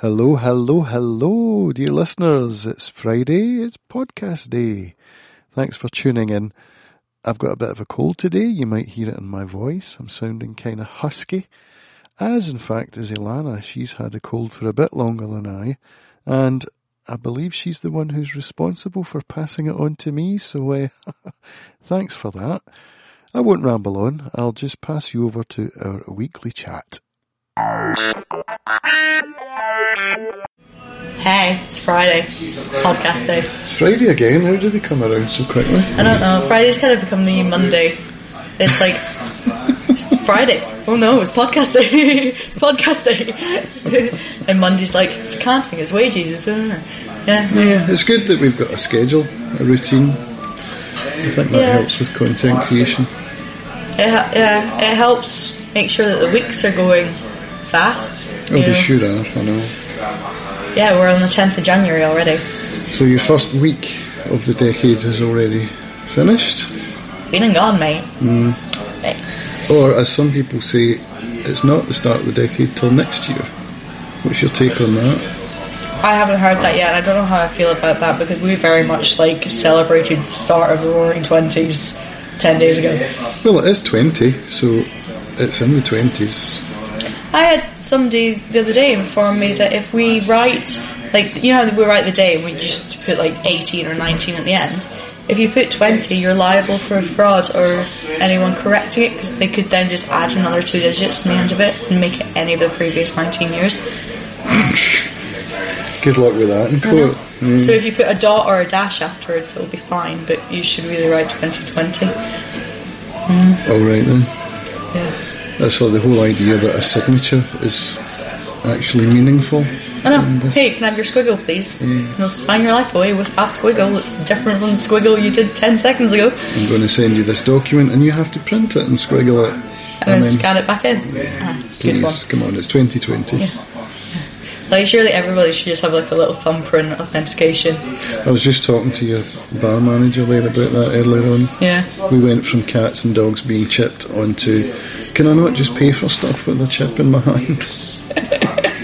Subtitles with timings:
[0.00, 2.64] Hello, hello, hello, dear listeners.
[2.64, 3.62] It's Friday.
[3.62, 4.94] It's podcast day.
[5.50, 6.52] Thanks for tuning in.
[7.24, 8.46] I've got a bit of a cold today.
[8.46, 9.96] You might hear it in my voice.
[9.98, 11.48] I'm sounding kind of husky.
[12.20, 13.60] As in fact is Ealána.
[13.60, 15.78] She's had a cold for a bit longer than I.
[16.24, 16.64] And
[17.08, 20.38] I believe she's the one who's responsible for passing it on to me.
[20.38, 20.88] So uh,
[21.82, 22.62] thanks for that.
[23.34, 24.30] I won't ramble on.
[24.32, 27.00] I'll just pass you over to our weekly chat.
[31.18, 32.20] Hey, it's Friday.
[32.28, 33.40] It's podcast day.
[33.40, 34.42] It's Friday again.
[34.42, 35.78] How did they come around so quickly?
[35.80, 36.44] I don't know.
[36.46, 37.98] Friday's kind of become the Monday.
[38.60, 38.94] It's like
[39.90, 40.62] it's Friday.
[40.86, 41.88] Oh no, it's podcast day.
[42.32, 44.12] it's podcast day.
[44.48, 46.46] and Monday's like it's counting his wages.
[46.46, 46.80] It's, uh,
[47.26, 47.52] yeah.
[47.54, 49.22] Yeah, it's good that we've got a schedule,
[49.58, 50.10] a routine.
[50.10, 51.72] I think that Yeah.
[51.78, 53.04] helps with content creation.
[53.98, 54.06] It,
[54.36, 57.12] yeah, it helps make sure that the weeks are going
[57.68, 58.30] fast.
[58.50, 58.72] Oh, they know.
[58.72, 59.68] sure are, I know.
[60.74, 62.38] Yeah, we're on the 10th of January already.
[62.92, 65.66] So your first week of the decade is already
[66.08, 66.68] finished?
[67.30, 68.02] Been and gone, mate.
[68.20, 68.54] Mm.
[69.70, 71.00] Or, as some people say,
[71.44, 73.42] it's not the start of the decade till next year.
[74.22, 75.18] What's your take on that?
[76.02, 76.94] I haven't heard that yet.
[76.94, 80.24] I don't know how I feel about that because we very much like celebrated the
[80.24, 81.98] start of the Roaring Twenties
[82.38, 82.96] ten days ago.
[83.44, 84.84] Well, it is 20, so
[85.42, 86.67] it's in the 20s.
[87.32, 90.70] I had somebody the other day inform me that if we write,
[91.12, 93.94] like you know, how we write the day and we just put like eighteen or
[93.94, 94.88] nineteen at the end.
[95.28, 97.84] If you put twenty, you're liable for a fraud or
[98.18, 101.52] anyone correcting it because they could then just add another two digits in the end
[101.52, 103.78] of it and make it any of the previous nineteen years.
[106.02, 107.16] Good luck with that court.
[107.40, 107.60] Mm.
[107.60, 110.24] So if you put a dot or a dash afterwards, it'll be fine.
[110.24, 112.06] But you should really write twenty twenty.
[112.06, 114.22] All right then.
[114.94, 115.27] Yeah.
[115.58, 117.98] That's so the whole idea that a signature is
[118.64, 119.64] actually meaningful.
[120.04, 120.20] I know.
[120.50, 121.82] Hey, can I have your squiggle, please?
[121.82, 123.98] You'll sign your life away with a squiggle.
[123.98, 126.30] It's different from the squiggle you did 10 seconds ago.
[126.30, 129.48] I'm going to send you this document and you have to print it and squiggle
[129.48, 129.54] it.
[130.06, 131.00] And, then, scan it back in.
[131.42, 133.48] Ah, please, come on, it's 2020.
[134.70, 137.74] Like, surely everybody should just have like a little thumbprint authentication.
[138.24, 139.24] I was just talking to your
[139.60, 141.48] bar manager there about that earlier on.
[141.60, 141.84] Yeah.
[142.10, 144.72] We went from cats and dogs being chipped onto,
[145.18, 147.66] can I not just pay for stuff with a chip in my hand?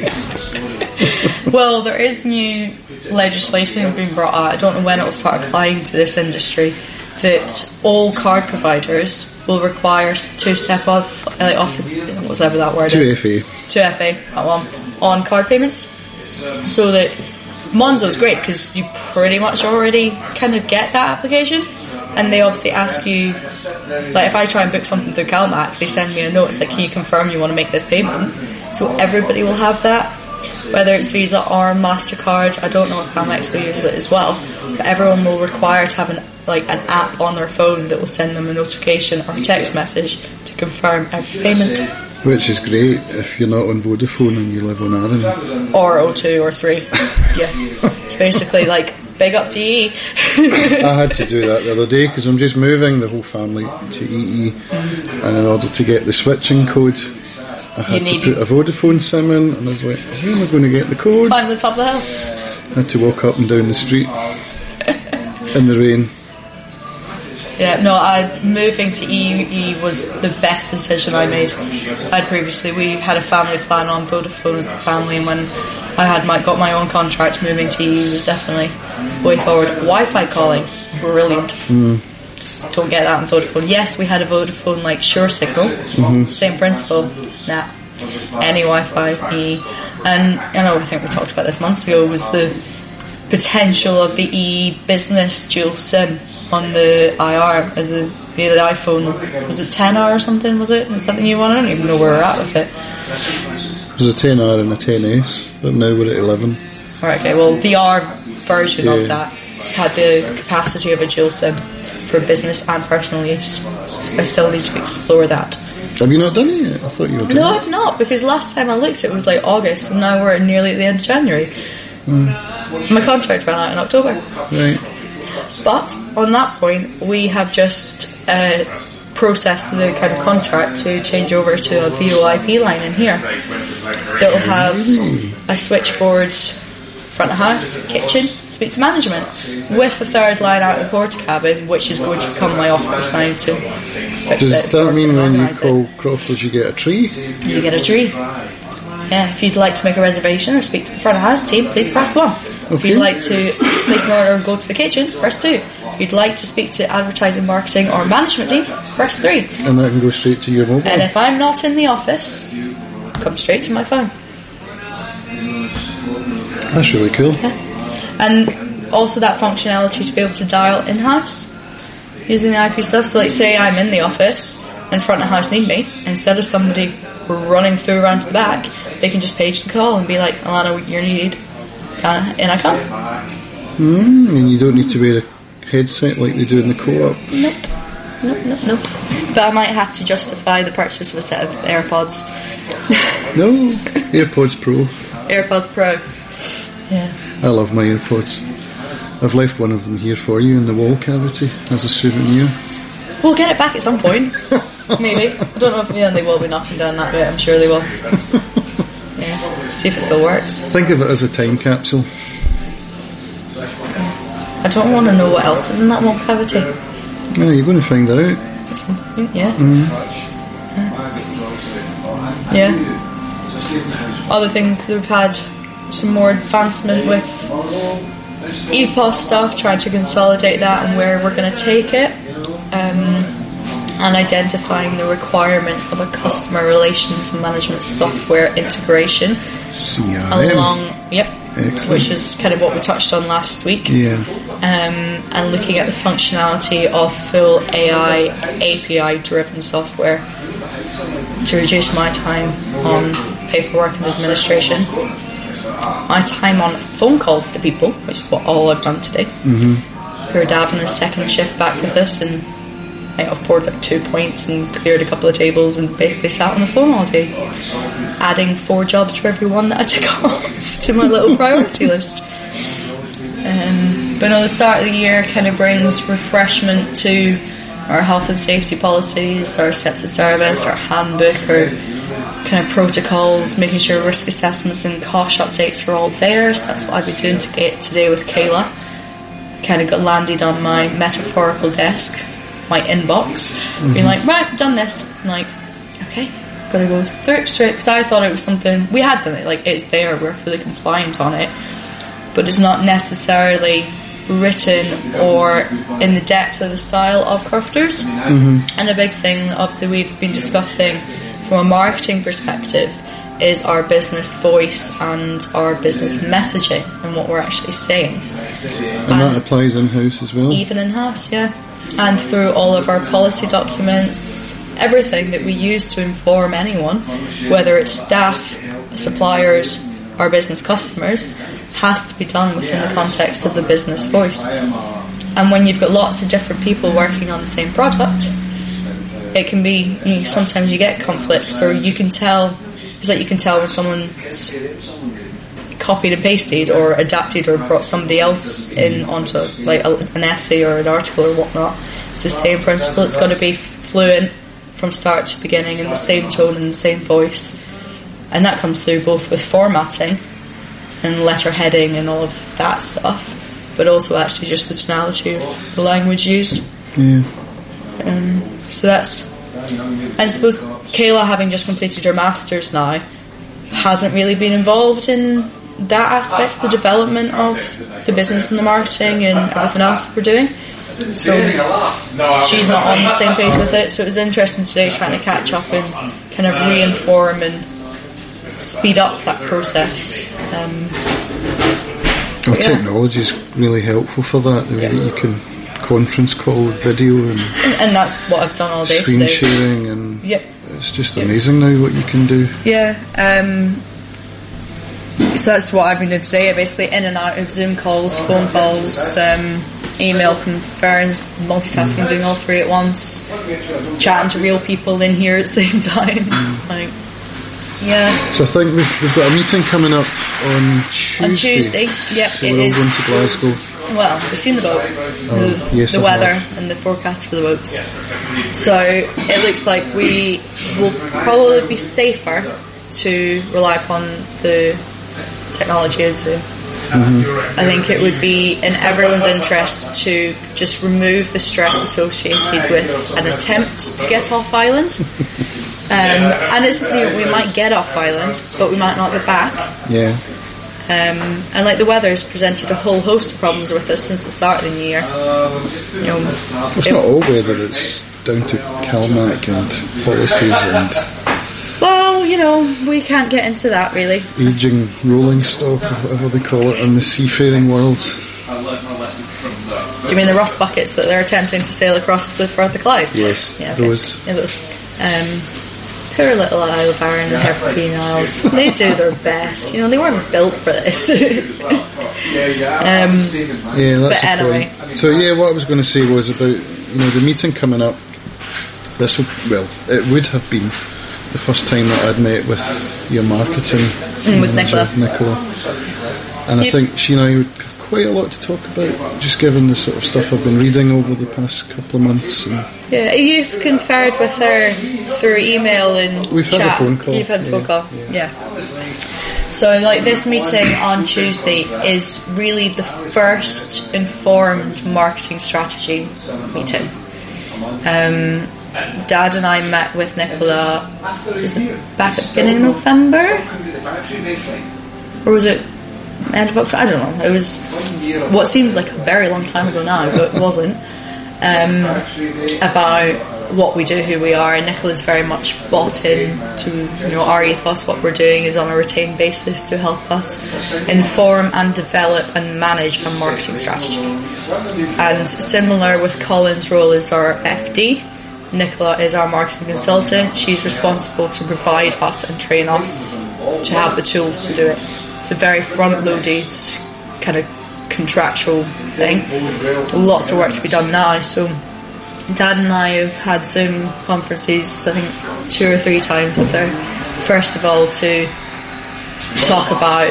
[1.52, 2.72] Well, there is new
[3.12, 4.54] legislation being brought out.
[4.54, 6.74] I don't know when it will start applying to this industry.
[7.22, 11.76] That all card providers will require s- to step off, uh, off
[12.28, 13.20] whatever that word is.
[13.22, 13.70] 2FA.
[13.70, 14.66] to FA that one
[15.00, 15.86] on card payments,
[16.66, 17.08] so that
[17.72, 21.62] Monzo's great because you pretty much already kind of get that application,
[22.16, 23.32] and they obviously ask you,
[24.12, 26.48] like if I try and book something through CalMac, they send me a note.
[26.50, 28.34] It's like, can you confirm you want to make this payment?
[28.74, 30.10] So everybody will have that,
[30.72, 32.62] whether it's Visa or Mastercard.
[32.62, 34.34] I don't know if Amex will use it as well,
[34.76, 38.06] but everyone will require to have an like an app on their phone that will
[38.06, 41.78] send them a notification or a text message to confirm every payment.
[42.24, 45.74] Which is great if you're not on Vodafone and you live on Arran.
[45.74, 46.76] or O2 or 3.
[47.36, 47.50] yeah.
[48.04, 49.92] It's basically like big up to EE.
[50.36, 53.64] I had to do that the other day because I'm just moving the whole family
[53.92, 56.98] to EE, and in order to get the switching code,
[57.76, 60.46] I had to put a Vodafone SIM in, and I was like, how am I
[60.50, 61.28] going to get the code?
[61.28, 62.70] Climb the top of the hill.
[62.70, 64.08] I had to walk up and down the street
[65.56, 66.08] in the rain.
[67.58, 71.52] Yeah, no, I moving to EE was the best decision I made.
[72.12, 75.38] I'd previously we had a family plan on Vodafone as a family, and when
[75.96, 78.68] I had my got my own contract, moving to EE was definitely
[79.24, 79.68] way forward.
[79.68, 80.64] Wi-Fi calling,
[81.00, 81.52] brilliant.
[81.52, 81.96] Hmm.
[82.72, 83.68] Don't get that on Vodafone.
[83.68, 86.30] Yes, we had a Vodafone like Sure Signal, mm-hmm.
[86.30, 87.04] same principle.
[87.46, 87.70] Nah,
[88.42, 89.62] any Wi-Fi EE,
[90.04, 92.52] and I know I think we talked about this months ago was the
[93.30, 96.18] potential of the E business dual SIM
[96.54, 99.46] on the IR, uh, the, the iPhone.
[99.46, 100.58] Was it 10R or something?
[100.58, 100.88] Was it?
[100.90, 101.50] Was that the new one?
[101.50, 102.68] I don't even know where we're at with it.
[103.94, 106.56] It was a 10R and a 10S, but now we're at 11.
[107.02, 108.00] Alright, okay, well, the R
[108.46, 108.94] version Yeah.
[108.94, 111.54] of that had the capacity of a dual SIM
[112.08, 113.58] for business and personal use.
[114.04, 115.54] So I still need to explore that.
[115.98, 116.82] Have you not done it yet?
[116.84, 117.42] I thought you were No.
[117.44, 120.72] I've not, because last time I looked it was like August, and now we're nearly
[120.72, 121.52] at the end of January.
[122.06, 124.12] My contract ran out in October.
[124.52, 124.78] Right.
[125.64, 128.64] But on that point, we have just uh,
[129.14, 134.30] processed the kind of contract to change over to a VoIP line in here that
[134.30, 134.76] will have
[135.48, 139.24] a switchboard, front of house, kitchen, speak to management,
[139.70, 143.12] with the third line out of the Portakabin, which is going to become my office
[143.12, 143.54] now to
[144.26, 144.62] fix Does it.
[144.62, 145.62] that sort mean when you organise it.
[145.62, 147.06] call Crofters you get a tree?
[147.42, 148.08] you get a tree?
[148.08, 151.48] Yeah, if you'd like to make a reservation or speak to the front of house
[151.48, 152.34] team, please press one.
[152.70, 153.52] If you'd like to
[153.86, 155.60] place an order or go to the kitchen, press two.
[155.94, 158.64] If you'd like to speak to advertising, marketing, or management team,
[158.94, 159.46] press three.
[159.66, 160.88] And that can go straight to your mobile.
[160.88, 162.50] And if I'm not in the office,
[163.14, 164.10] come straight to my phone.
[166.72, 167.34] That's really cool.
[168.18, 171.52] And also that functionality to be able to dial in house
[172.26, 173.06] using the IP stuff.
[173.06, 176.44] So, like, say I'm in the office and front of house need me, instead of
[176.44, 176.94] somebody
[177.28, 178.66] running through around to the back,
[179.00, 181.38] they can just page the call and be like, Ealána, you're needed.
[182.04, 182.32] Can I?
[182.34, 182.78] And I come.
[183.78, 187.16] Mm, and you don't need to wear a headset like they do in the co-op.
[187.32, 187.54] Nope.
[188.22, 188.80] Nope, nope, nope.
[189.28, 192.28] But I might have to justify the purchase of a set of AirPods.
[193.36, 193.72] No,
[194.12, 194.84] AirPods Pro.
[195.28, 195.92] AirPods Pro.
[196.88, 197.12] Yeah.
[197.42, 198.42] I love my AirPods.
[199.22, 202.48] I've left one of them here for you in the wall cavity as a souvenir.
[203.24, 204.32] We'll get it back at some point.
[205.00, 205.36] Maybe.
[205.36, 207.26] I don't know if yeah, they will be knocking down that bit.
[207.26, 207.82] I'm sure they will.
[209.26, 209.70] Yeah.
[209.72, 210.58] See if it still works.
[210.60, 212.04] Think of it as a time capsule.
[214.64, 216.58] I don't want to know what else is in that wall cavity.
[217.38, 218.38] Yeah, you're going to find that out.
[218.70, 219.54] At some point, yeah.
[222.52, 224.28] Yeah.
[224.30, 225.32] Other things they've had
[225.92, 227.24] some more advancement with
[228.70, 232.10] EPOS stuff, trying to consolidate that and where we're going to take it,
[232.72, 233.23] um,
[234.04, 239.30] and identifying the requirements of a customer relations management software integration
[239.72, 240.52] CRM.
[240.52, 240.78] along,
[241.10, 241.88] yep, Excellent.
[241.88, 244.16] which is kind of what we touched on last week Yeah.
[244.62, 248.28] um, and looking at the functionality of full AI
[248.60, 250.18] API driven software
[251.46, 252.50] to reduce my time
[252.86, 253.14] on
[253.48, 254.82] paperwork and administration,
[256.08, 259.24] my time on phone calls to people, which is what all I've done today.
[259.24, 259.74] Mm-hmm.
[260.34, 262.42] Davin is second shift back with us, and
[263.16, 266.52] I I've poured like two points and cleared a couple of tables and basically sat
[266.54, 267.32] on the phone all day,
[268.18, 272.22] adding four jobs for every one that I took off to my little priority list.
[273.44, 277.38] Um, but no, the start of the year kind of brings refreshment to
[277.88, 281.66] our health and safety policies, our sets of service, our handbook, our
[282.46, 286.54] kind of protocols, making sure risk assessments and cost updates are all there.
[286.54, 288.72] So that's what I've been doing to get today with Kayla.
[289.62, 292.18] Kind of got landed on my metaphorical desk,
[292.68, 294.06] my inbox, being mm-hmm.
[294.06, 295.10] like, right, done this.
[295.22, 295.46] I'm like,
[296.08, 296.30] okay,
[296.72, 299.46] gotta go through it straight because I thought it was something we had done it.
[299.46, 301.50] Like it's there, we're fully compliant on it
[302.34, 303.84] but it's not necessarily
[304.28, 305.60] written or
[306.02, 308.04] in the depth of the style of Crofters.
[308.04, 308.78] Mm-hmm.
[308.78, 310.98] And a big thing, obviously, we've been discussing
[311.48, 312.90] from a marketing perspective
[313.40, 319.36] is our business voice and our business messaging and what we're actually saying, And that
[319.36, 320.52] applies in-house as well.
[320.52, 321.52] even in house, yeah.
[321.98, 326.98] And through all of our policy documents, everything that we use to inform anyone,
[327.48, 328.60] whether it's staff,
[328.96, 329.86] suppliers,
[330.18, 331.34] our business customers,
[331.74, 334.46] has to be done within the context of the business voice.
[335.36, 338.26] And when you've got lots of different people working on the same product,
[339.34, 342.56] it can be you know, sometimes you get conflicts, or you can tell.
[342.98, 344.10] It's like you can tell when someone's
[345.78, 350.64] copied and pasted, or adapted, or brought somebody else in onto like a, an essay
[350.64, 351.76] or an article or whatnot.
[352.10, 353.02] It's the same principle.
[353.02, 354.30] It's got to be fluent
[354.76, 357.64] from start to beginning in the same tone and the same voice,
[358.30, 360.18] and that comes through both with formatting
[361.02, 363.34] and letter heading and all of that stuff,
[363.76, 366.66] but also actually just the tonality of the language used.
[366.96, 367.22] Yeah.
[368.04, 369.32] Um, so that's,
[370.12, 373.00] And I suppose Kayla, having just completed her masters now,
[373.70, 377.56] hasn't really been involved in that aspect, of the development of
[378.06, 380.48] the business and the marketing and everything else we're doing.
[381.12, 381.32] So
[382.46, 383.90] she's not on the same page with it.
[383.90, 387.64] So it was interesting today trying to catch up and kind of re-inform and
[388.62, 390.32] speed up that process.
[390.54, 390.88] Um,
[392.46, 392.76] Well, Yeah.
[392.76, 394.68] technology is really helpful for that.
[394.68, 395.40] The way that you can
[395.80, 397.40] conference call video and
[397.80, 399.32] and that's what I've done all day screen today.
[399.34, 400.42] sharing, and Yep.
[400.76, 402.46] it's just amazing now what you can do.
[402.64, 402.96] Yeah.
[403.16, 403.82] Um,
[405.36, 406.52] so that's what I've been doing today.
[406.52, 409.60] Basically, in and out of Zoom calls, phone calls, um,
[410.00, 413.28] email conference, multitasking, doing all three at once,
[413.98, 416.28] chatting to real people in here at the same time.
[416.68, 416.90] like,
[417.82, 418.10] yeah.
[418.32, 420.06] So I think we've, we've got a meeting coming up
[420.46, 421.24] on Tuesday.
[421.24, 423.54] On Tuesday, yep, So it we're all going to Glasgow.
[423.94, 427.42] Well, we've seen the boat, the, Oh, yes, the weather, and the forecast for the
[427.42, 427.78] boats.
[428.58, 430.40] So it looks like we
[430.80, 432.58] will probably be safer
[432.92, 434.02] to rely upon
[434.42, 434.74] the
[435.54, 436.40] technology of Zoom.
[436.40, 437.58] Mm-hmm.
[437.60, 443.16] I think it would be in everyone's interest to just remove the stress associated with
[443.16, 444.98] an attempt to get off island.
[445.84, 449.24] Um, and it's you know, we might get off island, but we might not get
[449.26, 449.52] back.
[449.88, 450.16] Yeah.
[450.86, 454.24] Um, and like the weather has presented a whole host of problems with us since
[454.24, 455.00] the start of the new year.
[455.94, 460.90] You know, It's it- not all weather, it's down to CalMac and policies and
[461.84, 464.22] well, you know, we can't get into that really.
[464.38, 467.98] aging rolling stock or whatever they call it in the seafaring world.
[468.48, 470.02] I'll let my lesson come up.
[470.02, 472.80] Do you mean the rust buckets that they're attempting to sail across the Firth of
[472.82, 473.14] Clyde?
[473.14, 473.82] Yes, Yeah, okay.
[473.88, 474.26] those.
[474.26, 474.56] Yeah, those.
[475.00, 475.40] Um,
[476.14, 478.42] poor little Isle of Arran and Hebridean Isles.
[478.52, 479.74] They do their best.
[479.74, 481.10] You know, they weren't built for this.
[481.10, 481.16] um,
[483.76, 484.70] Yeah, that's But anyway.
[484.78, 484.98] point.
[484.98, 487.82] So yeah, what I was going to say was about you know the meeting coming
[487.82, 487.96] up.
[488.98, 490.70] This would well, it would have been
[491.34, 493.84] the first time that I'd met with your marketing
[494.24, 495.34] Mm, with manager, Nicola.
[495.34, 496.44] Nicola.
[496.48, 499.38] And I think she and I would have quite a lot to talk about, just
[499.38, 502.46] given the sort of stuff I've been reading over the past couple of months.
[502.46, 504.70] And yeah, you've conferred with her
[505.18, 507.84] through email and We've had a phone call, You've had a phone yeah, call.
[508.10, 509.50] Yeah.
[509.50, 516.08] So, like this meeting on Tuesday is really the first informed marketing strategy
[516.54, 516.88] meeting.
[517.84, 518.48] Um,
[519.06, 520.90] Dad and I met with Nicola.
[521.36, 523.24] Is it back at the beginning of November,
[525.24, 525.64] or was it
[526.32, 526.76] end of October?
[526.82, 527.24] I don't know.
[527.24, 527.62] It was
[528.32, 530.76] what seems like a very long time ago now, but it wasn't.
[531.42, 531.84] Um,
[532.62, 533.20] about
[533.52, 536.70] what we do, who we are, and Nicola's very much bought in to
[537.02, 537.86] you know our ethos.
[537.86, 540.42] What we're doing is on a retained basis to help us
[540.88, 544.00] inform and develop and manage our marketing strategy.
[544.98, 548.02] And similar with Colin's role as our FD,
[548.54, 550.36] Nicola is our marketing consultant.
[550.36, 553.10] She's responsible to provide us and train us
[553.68, 554.78] to have the tools to do it.
[555.20, 556.52] It's a very front loaded
[557.20, 557.46] kind of
[557.90, 559.24] contractual thing.
[559.92, 561.20] Lots of work to be done now.
[561.20, 561.46] So
[562.34, 566.68] Dad and I have had Zoom conferences, I think two or three times with her.
[567.26, 568.26] First of all, to
[569.42, 570.10] talk about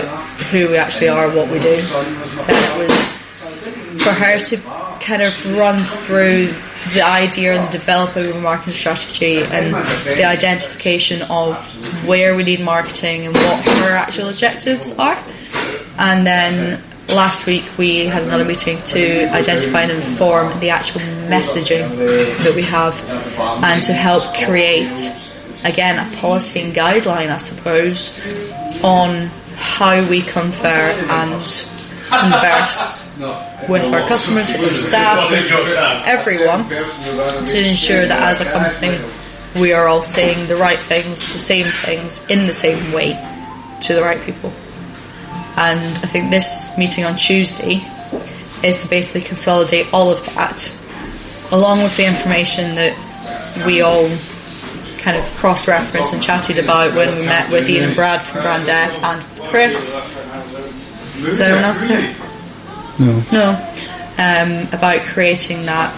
[0.51, 1.75] who we actually are, and what we do.
[1.75, 3.15] Then it was
[4.03, 4.57] for her to
[4.99, 6.53] kind of run through
[6.93, 9.73] the idea and the developing of a marketing strategy and
[10.17, 11.55] the identification of
[12.05, 15.17] where we need marketing and what her actual objectives are.
[15.97, 21.97] And then last week we had another meeting to identify and inform the actual messaging
[22.43, 23.01] that we have
[23.63, 25.11] and to help create
[25.63, 28.17] again a policy and guideline I suppose
[28.83, 30.67] on how we confer
[31.09, 31.45] and
[32.21, 33.03] converse
[33.69, 35.51] with our customers, with our staff, with
[36.05, 36.67] everyone
[37.47, 38.99] to ensure that as a company
[39.59, 43.13] we are all saying the right things, the same things, in the same way
[43.81, 44.51] to the right people.
[45.55, 47.85] And I think this meeting on Tuesday
[48.63, 50.79] is to basically consolidate all of that
[51.51, 52.97] along with the information that
[53.67, 54.09] we all
[54.97, 58.41] kind of cross referenced and chatted about when we met with Ian and Brad from
[58.41, 60.01] Brand Death and Chris.
[61.31, 62.15] Is anyone else there?
[62.99, 63.69] no, No.
[64.15, 65.91] Um, about creating that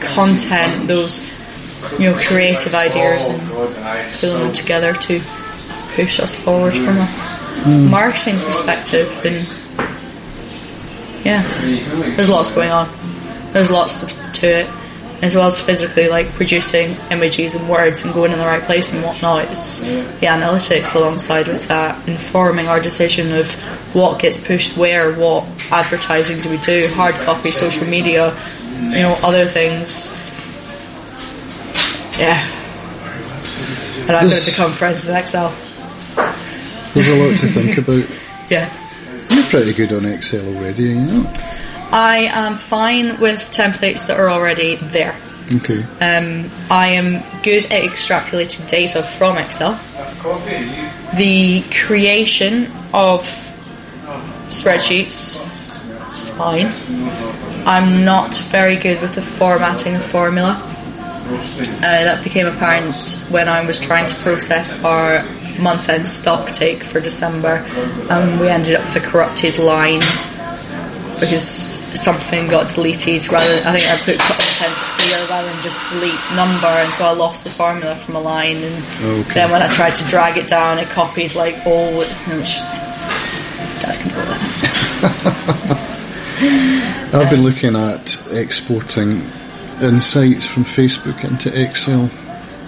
[0.00, 1.28] content, those
[1.98, 3.40] you know creative ideas, and
[4.20, 5.20] pulling them together to
[5.94, 9.10] push us forward from a marketing perspective.
[9.24, 9.36] And
[11.26, 11.42] yeah,
[12.16, 12.88] there's lots going on.
[13.52, 14.66] There's lots to it,
[15.20, 18.92] as well as physically like producing images and words and going in the right place
[18.92, 19.44] and whatnot.
[19.50, 23.52] It's the analytics alongside with that, informing our decision of
[23.94, 28.36] what gets pushed where, what advertising do we do, hard copy, social media,
[28.80, 30.16] you know, other things.
[32.18, 32.46] Yeah.
[34.02, 35.54] And I'm going to become friends with Excel.
[36.94, 38.04] there's a lot to think about.
[38.50, 38.72] Yeah.
[39.30, 41.57] You're pretty good on Excel already, you know.
[41.90, 45.16] I am fine with templates that are already there.
[45.54, 45.82] Okay.
[46.00, 49.80] Um, I am good at extrapolating data from Excel.
[51.16, 53.22] The creation of
[54.50, 55.38] spreadsheets
[56.18, 56.66] is fine.
[57.66, 60.62] I'm not very good with the formatting of formula.
[61.28, 65.24] Uh, that became apparent when I was trying to process our
[65.58, 67.66] month end stock take for December,
[68.10, 70.00] and we ended up with a corrupted line
[71.20, 75.78] because something got deleted rather than, I think I put content clear rather than just
[75.90, 78.84] delete number and so I lost the formula from a line and
[79.22, 79.34] Okay.
[79.34, 82.50] then when I tried to drag it down it copied like all and it was
[82.52, 82.70] just
[83.80, 85.78] Dad can do that.
[87.14, 89.22] I've been looking at exporting
[89.82, 92.10] insights from Facebook into Excel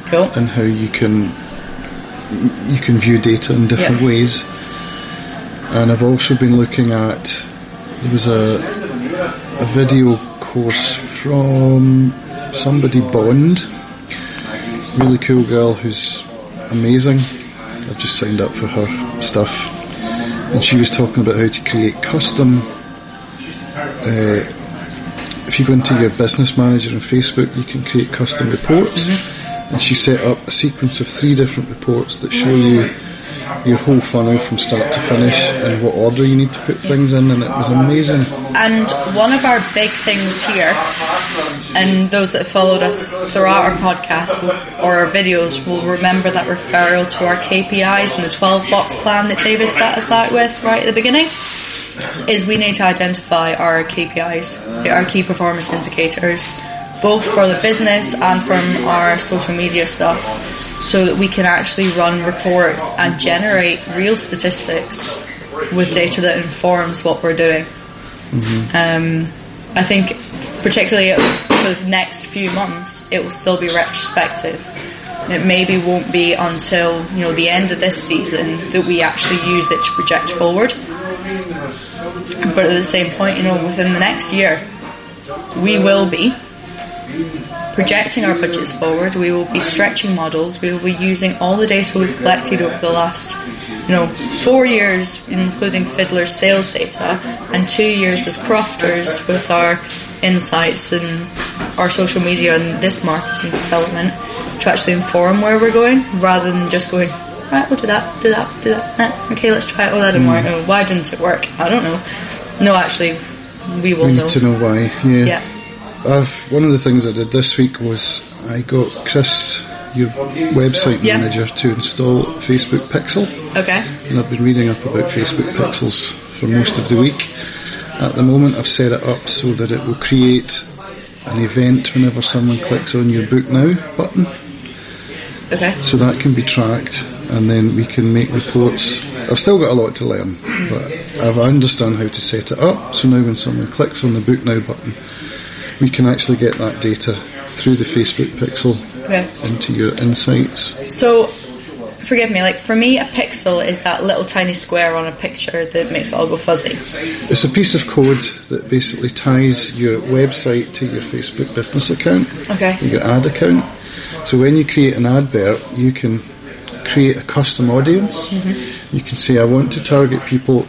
[0.07, 0.30] Cool.
[0.37, 1.30] and how you can
[2.69, 4.07] you can view data in different Yeah.
[4.07, 4.45] ways.
[5.73, 7.45] And I've also been looking at
[8.00, 8.80] there was a
[9.61, 12.12] a video course from
[12.52, 13.61] somebody Bond,
[14.97, 16.26] really cool girl who's
[16.71, 17.19] amazing.
[17.19, 19.69] I've just signed up for her stuff,
[20.52, 22.62] and she was talking about how to create custom.
[24.02, 24.45] Uh,
[25.47, 29.09] if you go into your business manager on Facebook, you can create custom reports.
[29.71, 32.90] And she set up a sequence of three different reports that show you
[33.64, 37.12] your whole funnel from start to finish and what order you need to put things
[37.12, 38.23] in, and it was amazing.
[38.55, 40.73] And one of our big things here,
[41.75, 44.43] and those that followed us throughout our podcast
[44.83, 49.29] or our videos will remember that referral to our KPIs and the 12 box plan
[49.29, 51.29] that David set us out with right at the beginning,
[52.29, 56.59] is we need to identify our KPIs, our key performance indicators,
[57.02, 60.21] both for the business and from our social media stuff,
[60.80, 65.16] so that we can actually run reports and generate real statistics
[65.72, 67.66] with data that informs what we're doing.
[68.75, 69.30] Um,
[69.75, 70.16] I think,
[70.62, 74.66] particularly for the next few months, it will still be retrospective.
[75.28, 79.40] It maybe won't be until you know the end of this season that we actually
[79.49, 80.72] use it to project forward.
[82.54, 84.66] But at the same point, you know, within the next year,
[85.58, 86.34] we will be
[87.75, 89.15] projecting our budgets forward.
[89.17, 90.61] We will be stretching models.
[90.61, 93.37] We will be using all the data we've collected over the last,
[93.89, 94.07] you know,
[94.45, 97.19] four years, including Fiddler's sales data,
[97.53, 99.79] and two years as Crofters with our
[100.23, 101.27] insights and
[101.79, 104.12] our social media and this marketing development
[104.61, 107.09] to actually inform where we're going, rather than just going.
[107.50, 109.00] Right, we'll do that, do that, do that.
[109.00, 109.93] Eh, okay, let's try it.
[109.93, 110.45] Oh, that didn't work.
[110.47, 111.49] Oh, why didn't it work?
[111.59, 112.00] I don't know.
[112.61, 113.19] No, actually,
[113.83, 114.23] we will We know.
[114.25, 114.79] need to know why.
[115.09, 115.25] Yeah.
[115.25, 115.43] Yeah.
[116.07, 119.62] I've, one of the things I did this week was I got Chris,
[119.95, 120.09] your
[120.54, 121.19] website Yeah.
[121.19, 123.26] manager, to install Facebook Pixel.
[123.57, 123.85] Okay.
[124.09, 127.28] and I've been reading up about Facebook Pixels for most of the week.
[127.99, 130.64] At the moment, I've set it up so that it will create
[131.26, 134.26] an event whenever someone clicks on your Book Now button,
[135.52, 135.75] Okay.
[135.83, 139.00] so that can be tracked, and then we can make reports.
[139.30, 140.38] I've still got a lot to learn,
[140.71, 140.91] but
[141.23, 142.95] I've understand how to set it up.
[142.95, 144.95] So now, when someone clicks on the Book Now button,
[145.80, 147.14] we can actually get that data
[147.47, 149.28] through the Facebook Pixel Okay.
[149.45, 150.76] into your insights.
[150.95, 151.26] So,
[152.04, 155.64] forgive me, like for me, a pixel is that little tiny square on a picture
[155.64, 156.76] that makes it all go fuzzy.
[157.28, 162.28] It's a piece of code that basically ties your website to your Facebook business account,
[162.50, 162.78] Okay.
[162.86, 163.64] your ad account.
[164.26, 166.23] So when you create an advert, you can
[166.84, 168.28] create a custom audience.
[168.30, 168.97] Mm-hmm.
[168.97, 170.66] You can say, I want to target people,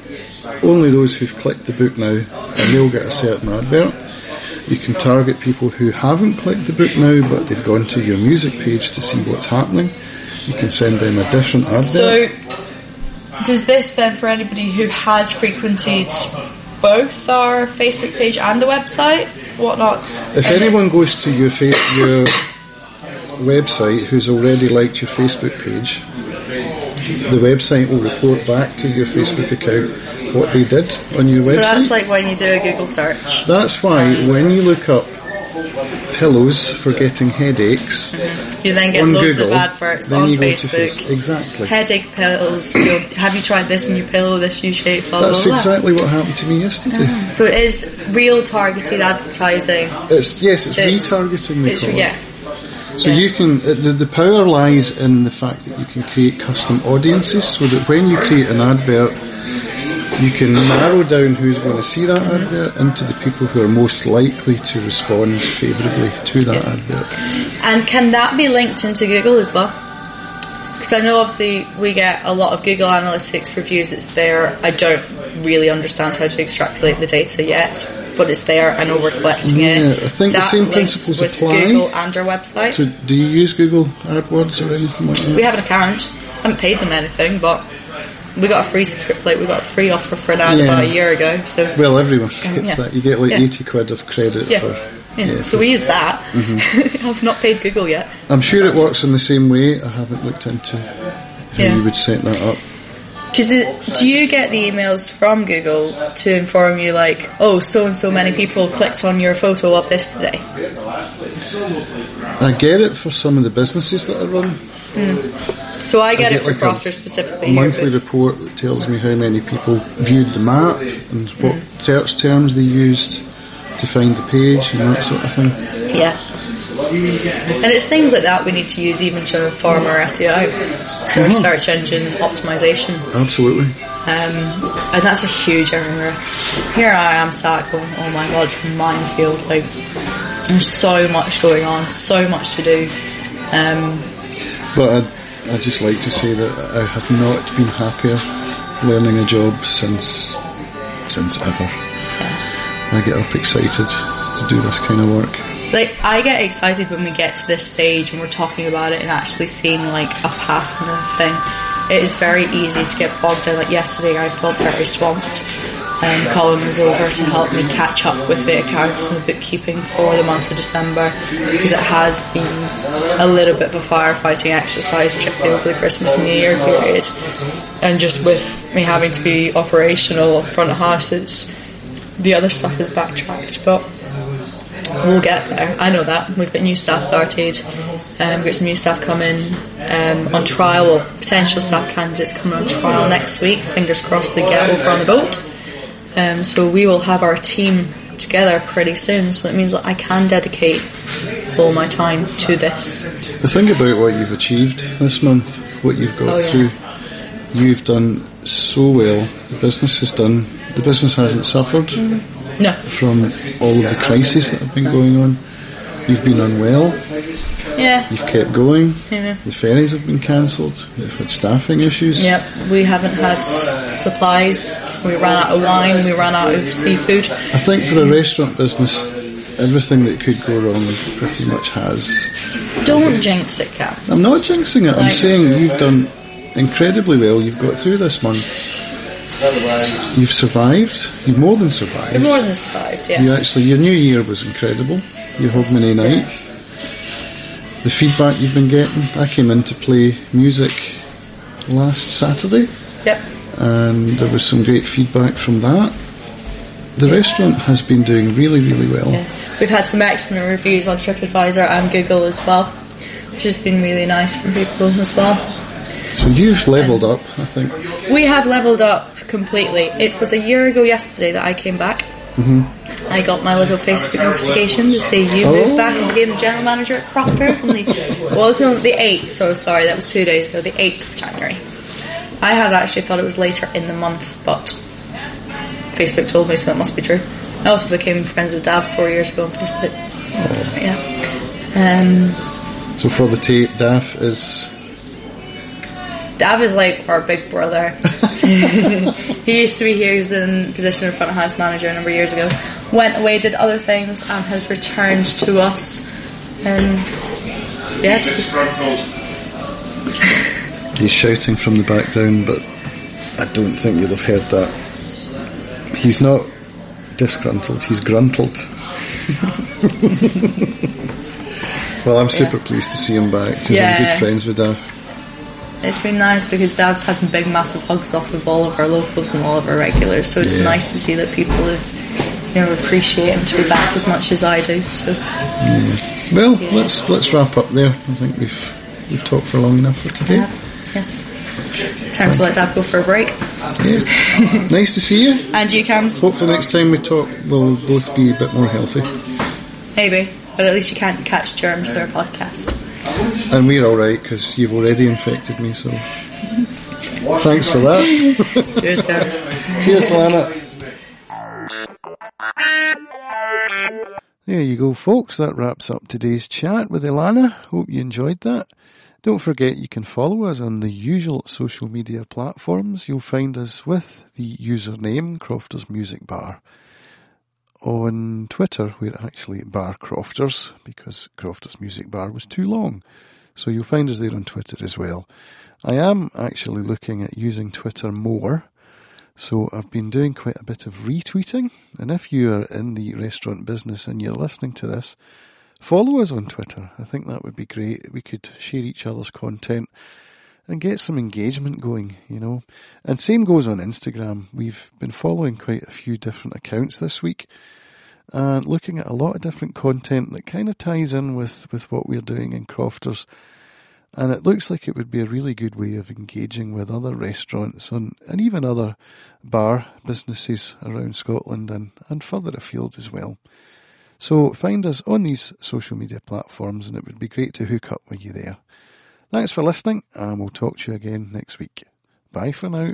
[0.64, 3.94] only those who've clicked the book now, and they'll get a certain advert.
[4.68, 8.18] You can target people who haven't clicked the book now, but they've gone to your
[8.18, 9.90] music page to see what's happening.
[10.46, 11.84] You can send them a different advert.
[11.84, 12.28] So,
[13.44, 16.08] does this then, for anybody who has frequented
[16.82, 20.00] both our Facebook page and the website, whatnot?
[20.36, 22.26] If anyone goes to your fa- your
[23.42, 26.02] website who's already liked your Facebook page,
[27.30, 29.92] the website will report back to your Facebook account
[30.34, 31.56] what they did on your website.
[31.56, 33.46] So that's like when you do a Google search.
[33.48, 35.06] That's why when you look up
[36.14, 38.14] pillows for getting headaches
[38.64, 40.72] You then get on loads Google, of adverts then on you go to Facebook.
[40.72, 41.68] Face- exactly.
[41.68, 42.74] Headache pills.
[42.76, 45.10] You know, have you tried this new pillow, this new shape?
[45.10, 45.56] Blah, That's blah, blah.
[45.56, 47.08] exactly what happened to me yesterday.
[47.30, 49.90] So it is real targeted advertising.
[50.10, 51.64] It's yes, it's, It's- retargeting.
[51.64, 52.16] They It's, call yeah.
[52.98, 53.16] So Yeah.
[53.16, 56.82] you can uh, the, the power lies in the fact that you can create custom
[56.86, 59.12] audiences, so that when you create an advert,
[60.20, 63.68] you can narrow down who's going to see that advert into the people who are
[63.68, 67.14] most likely to respond favourably to that advert.
[67.64, 69.68] And can that be linked into Google as well?
[70.78, 73.94] Because I know obviously we get a lot of Google Analytics reviews.
[73.94, 74.58] It's there.
[74.64, 75.04] I don't
[75.44, 77.86] really understand how to extrapolate the data yet,
[78.18, 78.72] but it's there.
[78.74, 80.04] I know we're collecting Yeah, it.
[80.04, 81.66] I think the same principles with apply.
[81.66, 82.74] Google and our website.
[82.74, 85.36] So do you use Google AdWords or anything like that?
[85.36, 86.12] we have an account.
[86.12, 87.64] I haven't paid them anything, but
[88.38, 89.26] we got a free subscription.
[89.26, 90.66] Like we got a free offer for an ad Yeah.
[90.66, 91.44] about a year ago.
[91.46, 92.76] So Well, everyone gets yeah.
[92.76, 92.94] that.
[92.94, 93.40] You get like Yeah.
[93.40, 95.20] 80 quid of credit for...
[95.22, 95.42] yeah.
[95.44, 96.22] so we use that.
[96.34, 97.08] Mm-hmm.
[97.08, 98.08] I've not paid Google yet.
[98.30, 99.82] I'm sure it works in the same way.
[99.82, 101.76] I haven't looked into how Yeah.
[101.76, 102.58] you would set that up.
[103.30, 103.48] Because
[103.98, 108.12] do you get the emails from Google to inform you, like, oh, so and so
[108.12, 110.38] many people clicked on your photo of this today?
[112.42, 114.60] I get it for some of the businesses that I run.
[115.86, 117.48] So I get, I it for like a- Crofter specifically.
[117.50, 120.78] a monthly report that tells me how many people viewed the map
[121.12, 123.24] and what search terms they used
[123.80, 125.50] to find the page and that sort of thing.
[125.96, 126.18] yeah.
[126.92, 130.46] And it's things like that we need to use even to inform our SEO,
[131.08, 131.42] so Mhm.
[131.42, 132.96] search engine optimization.
[133.14, 133.66] Absolutely.
[134.08, 136.12] Um, and that's a huge area.
[136.76, 139.46] Here I am sat going, oh my god, it's a minefield.
[139.48, 139.64] Like,
[140.48, 142.90] there's so much going on, so much to do.
[143.52, 144.02] Um,
[144.76, 145.08] But I,
[145.52, 148.16] I just like to say that I have not been happier
[148.88, 150.34] learning a job since
[151.12, 151.68] since ever.
[152.96, 155.38] I get up excited to do this kind of work.
[155.74, 159.02] Like I get excited when we get to this stage and we're talking about it
[159.02, 161.98] and actually seeing like a path and a thing.
[161.98, 163.58] It is very easy to get bogged down.
[163.58, 165.44] Like yesterday, I felt very swamped.
[166.02, 169.80] Um, Colin was over to help me catch up with the accounts and the bookkeeping
[169.82, 171.12] for the month of December
[171.52, 172.48] because it has been
[173.20, 177.08] a little bit of a firefighting exercise, particularly over the Christmas and New Year period.
[177.84, 181.56] And just with me having to be operational front of houses,
[182.18, 183.84] the other stuff is backtracked, but
[185.06, 185.76] we'll get there.
[185.80, 186.36] I know that.
[186.36, 187.60] We've got new staff started.
[188.20, 189.54] Um, we've got some new staff coming
[189.90, 193.60] um, on trial, or potential staff candidates coming on trial next week.
[193.60, 195.51] Fingers crossed they get over on the boat.
[196.16, 199.32] Um, so we will have our team together pretty soon.
[199.34, 200.82] So that means that I can dedicate
[201.58, 203.04] all my time to this.
[203.42, 206.52] The thing about what you've achieved this month, what you've got Oh, yeah.
[206.52, 209.28] through, you've done so well.
[209.50, 210.46] The business has done.
[210.76, 211.92] The business hasn't suffered
[212.60, 213.24] No, from
[213.62, 215.38] all of the crises that have been going on.
[216.08, 216.88] You've been unwell.
[217.78, 218.94] yeah, You've kept going.
[219.10, 219.34] Yeah.
[219.46, 220.88] The ferries have been cancelled.
[220.98, 222.24] You've had staffing issues.
[222.24, 222.44] yep.
[222.70, 224.72] We haven't had supplies.
[225.06, 226.06] We ran out of wine.
[226.06, 227.30] We ran out of seafood.
[227.32, 229.12] I think for a restaurant business,
[229.60, 230.86] everything that could go wrong
[231.18, 232.30] pretty much has.
[232.86, 234.12] Don't jinx it, Caps.
[234.12, 234.94] I'm not jinxing it.
[234.96, 236.08] I'm Like- saying you've done
[236.56, 237.42] incredibly well.
[237.42, 238.46] You've got through this month.
[240.18, 241.08] You've survived.
[241.26, 242.14] You've more than survived.
[242.14, 243.10] You're more than survived.
[243.10, 243.24] Yeah.
[243.24, 245.00] You actually, your new year was incredible.
[245.40, 246.26] Your Hogmanay night.
[247.84, 249.02] The feedback you've been getting.
[249.20, 250.72] I came in to play music
[251.68, 252.68] last Saturday,
[253.06, 253.20] Yep.
[253.58, 255.94] And there was some great feedback from that.
[256.98, 259.12] The restaurant has been doing really, really well.
[259.12, 259.26] Yeah.
[259.60, 262.66] We've had some excellent reviews on TripAdvisor and Google as well,
[263.32, 265.36] which has been really nice from people as well.
[266.14, 267.72] So you've levelled up, I think.
[268.12, 269.84] We have leveled up completely.
[269.84, 272.02] It was a year ago yesterday that I came back.
[272.36, 273.12] Mm-hmm.
[273.12, 275.54] I got my little Facebook notification to say you Oh.
[275.54, 277.84] moved back and became the general manager at Crofters on the
[278.36, 279.32] well, it's not the eighth.
[279.32, 281.58] So sorry, that was two days ago, the eighth of January.
[282.42, 284.66] I had actually thought it was later in the month, but
[285.94, 287.20] Facebook told me, so it must be true.
[287.64, 289.92] I also became friends with Daf four years ago on Facebook.
[290.82, 290.98] Yeah.
[291.76, 294.70] Um, So for the tape, Daf is
[296.40, 297.90] Daf is like our big brother.
[299.46, 301.94] he used to be here, he was in position of front of house manager a
[301.94, 302.50] number of years ago.
[302.92, 306.10] Went away, did other things, and has returned to us.
[306.66, 306.98] And
[308.02, 308.28] yes,
[311.02, 312.60] He's shouting from the background, but
[313.40, 314.70] I don't think you'll have heard that.
[315.96, 316.46] He's not
[317.18, 318.56] disgruntled, he's gruntled.
[322.06, 324.78] well, I'm super pleased to see him back because I'm good friends with Daf.
[325.84, 329.34] it's been nice because Daf's had big, massive hugs off of all of our locals
[329.34, 330.32] and all of our regulars.
[330.32, 330.66] So it's Yeah.
[330.66, 334.32] nice to see that people have, you know, appreciate him to be back as much
[334.32, 334.84] as I do.
[334.84, 335.16] So
[336.32, 337.90] Well, let's let's wrap up there.
[337.90, 338.74] I think we've
[339.10, 340.46] we've talked for long enough for today.
[340.94, 341.22] Yes,
[342.14, 343.30] time to let Daf go for a break.
[343.30, 344.68] Yeah.
[344.70, 345.40] nice to see you.
[345.54, 349.02] And you, Cams, Hopefully next time we talk, we'll both be a bit more healthy.
[349.96, 352.78] maybe, but at least you can't catch germs through our podcast.
[353.54, 355.74] And we're all right because you've already infected me.
[355.74, 355.90] So
[357.40, 358.04] thanks for that.
[358.82, 359.42] Cheers, guys.
[359.86, 360.54] Cheers, Lana.
[364.46, 365.38] There you go, folks.
[365.38, 367.52] That wraps up today's chat with Ealána.
[367.70, 368.68] Hope you enjoyed that.
[369.24, 373.08] Don't forget you can follow us on the usual social media platforms.
[373.08, 376.60] You'll find us with the username Crofters Music Bar.
[377.84, 383.04] On Twitter, we're actually Bar Crofters because Crofters Music Bar was too long.
[383.54, 385.30] So you'll find us there on Twitter as well.
[385.86, 388.64] I am actually looking at using Twitter more.
[389.36, 393.14] So I've been doing quite a bit of retweeting, and if you are in the
[393.14, 395.16] restaurant business and you're listening to this,
[395.82, 396.90] follow us on Twitter.
[396.98, 398.14] I think that would be great.
[398.14, 399.90] We could share each other's content
[400.68, 402.64] and get some engagement going, you know.
[403.04, 404.46] And same goes on Instagram.
[404.54, 407.48] We've been following quite a few different accounts this week
[408.32, 411.92] and looking at a lot of different content that kind of ties in with, with
[411.92, 413.26] what we're doing in Crofters.
[414.14, 417.16] And it looks like it would be a really good way of engaging with other
[417.16, 418.98] restaurants and, and even other
[419.44, 423.38] bar businesses around Scotland and, and further afield as well.
[424.22, 427.92] So find us on these social media platforms and it would be great to hook
[427.92, 428.58] up with you there.
[429.32, 431.82] Thanks for listening and we'll talk to you again next week.
[432.32, 432.94] Bye for now.